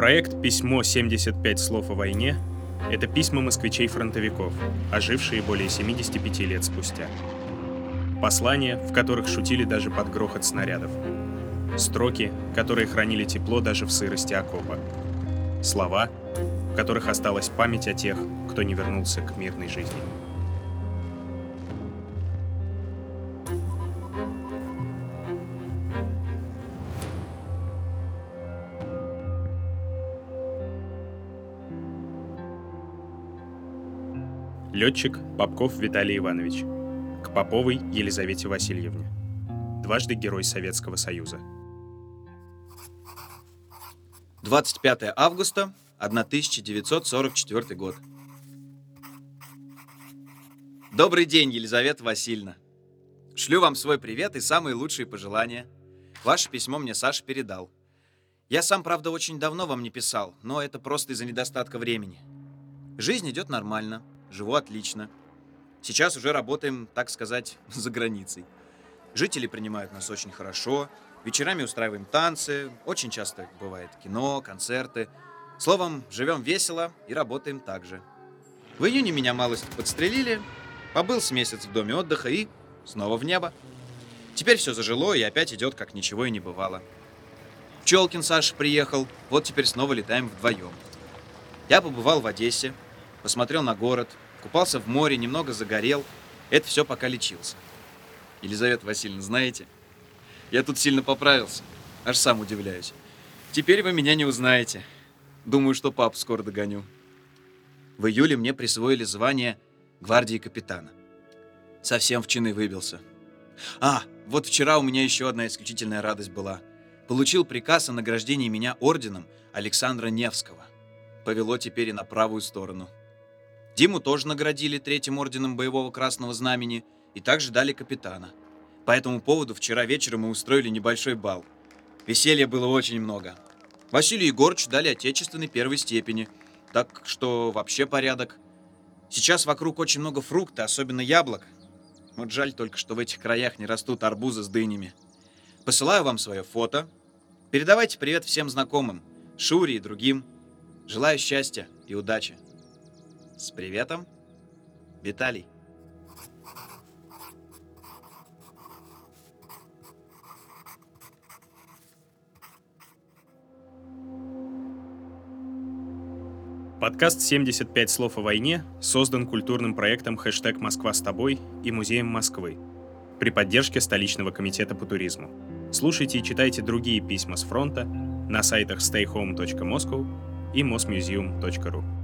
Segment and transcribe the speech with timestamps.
[0.00, 2.34] Проект «Письмо 75 слов о войне»—
[2.90, 4.50] это письма москвичей-фронтовиков,
[4.90, 7.06] ожившие более 75 лет спустя.
[8.22, 10.90] Послания, в которых шутили даже под грохот снарядов.
[11.76, 14.78] Строки, которые хранили тепло даже в сырости окопа.
[15.62, 16.08] Слова,
[16.72, 18.16] в которых осталась память о тех,
[18.50, 20.00] кто не вернулся к мирной жизни.
[34.72, 36.62] Летчик Попков Виталий Иванович.
[37.24, 39.04] К Поповой Елизавете Васильевне.
[39.82, 41.40] Дважды Герой Советского Союза.
[44.44, 47.96] 25 августа 1944 год.
[50.92, 52.56] Добрый день, Елизавета Васильевна.
[53.34, 55.66] Шлю вам свой привет и самые лучшие пожелания.
[56.22, 57.72] Ваше письмо мне Саша передал.
[58.48, 62.20] Я сам, правда, очень давно вам не писал, но это просто из-за недостатка времени.
[62.98, 65.10] Жизнь идет нормально, живу отлично.
[65.82, 68.44] Сейчас уже работаем, так сказать, за границей.
[69.14, 70.88] Жители принимают нас очень хорошо,
[71.24, 75.08] вечерами устраиваем танцы, очень часто бывает кино, концерты.
[75.58, 78.00] Словом, живем весело и работаем так же.
[78.78, 80.40] В июне меня малость подстрелили,
[80.94, 82.48] побыл с месяц в доме отдыха и
[82.84, 83.52] снова в небо.
[84.34, 86.82] Теперь все зажило и опять идет, как ничего и не бывало.
[87.82, 90.72] Пчелкин Саша приехал, вот теперь снова летаем вдвоем.
[91.68, 92.72] Я побывал в Одессе,
[93.22, 94.08] посмотрел на город,
[94.42, 96.04] купался в море, немного загорел.
[96.50, 97.56] Это все пока лечился.
[98.42, 99.66] Елизавета Васильевна, знаете,
[100.50, 101.62] я тут сильно поправился.
[102.04, 102.92] Аж сам удивляюсь.
[103.52, 104.82] Теперь вы меня не узнаете.
[105.44, 106.84] Думаю, что папу скоро догоню.
[107.98, 109.58] В июле мне присвоили звание
[110.00, 110.90] гвардии капитана.
[111.82, 113.00] Совсем в чины выбился.
[113.80, 116.60] А, вот вчера у меня еще одна исключительная радость была.
[117.08, 120.64] Получил приказ о награждении меня орденом Александра Невского.
[121.24, 122.88] Повело теперь и на правую сторону.
[123.76, 128.32] Диму тоже наградили третьим орденом боевого красного знамени и также дали капитана.
[128.84, 131.44] По этому поводу вчера вечером мы устроили небольшой бал.
[132.06, 133.36] Веселья было очень много.
[133.90, 136.28] Василию Егорычу дали отечественной первой степени,
[136.72, 138.38] так что вообще порядок.
[139.08, 141.46] Сейчас вокруг очень много фруктов, особенно яблок.
[142.16, 144.94] Вот жаль только, что в этих краях не растут арбузы с дынями.
[145.64, 146.88] Посылаю вам свое фото.
[147.50, 149.02] Передавайте привет всем знакомым,
[149.36, 150.24] Шуре и другим.
[150.86, 152.36] Желаю счастья и удачи.
[153.40, 154.06] С приветом,
[155.02, 155.46] Виталий.
[166.78, 172.58] Подкаст «75 слов о войне» создан культурным проектом «Хэштег Москва с тобой» и Музеем Москвы
[173.18, 175.30] при поддержке столичного комитета по туризму.
[175.72, 180.06] Слушайте и читайте другие письма с фронта на сайтах stayhome.moscow
[180.52, 181.99] и mosmuseum.ru.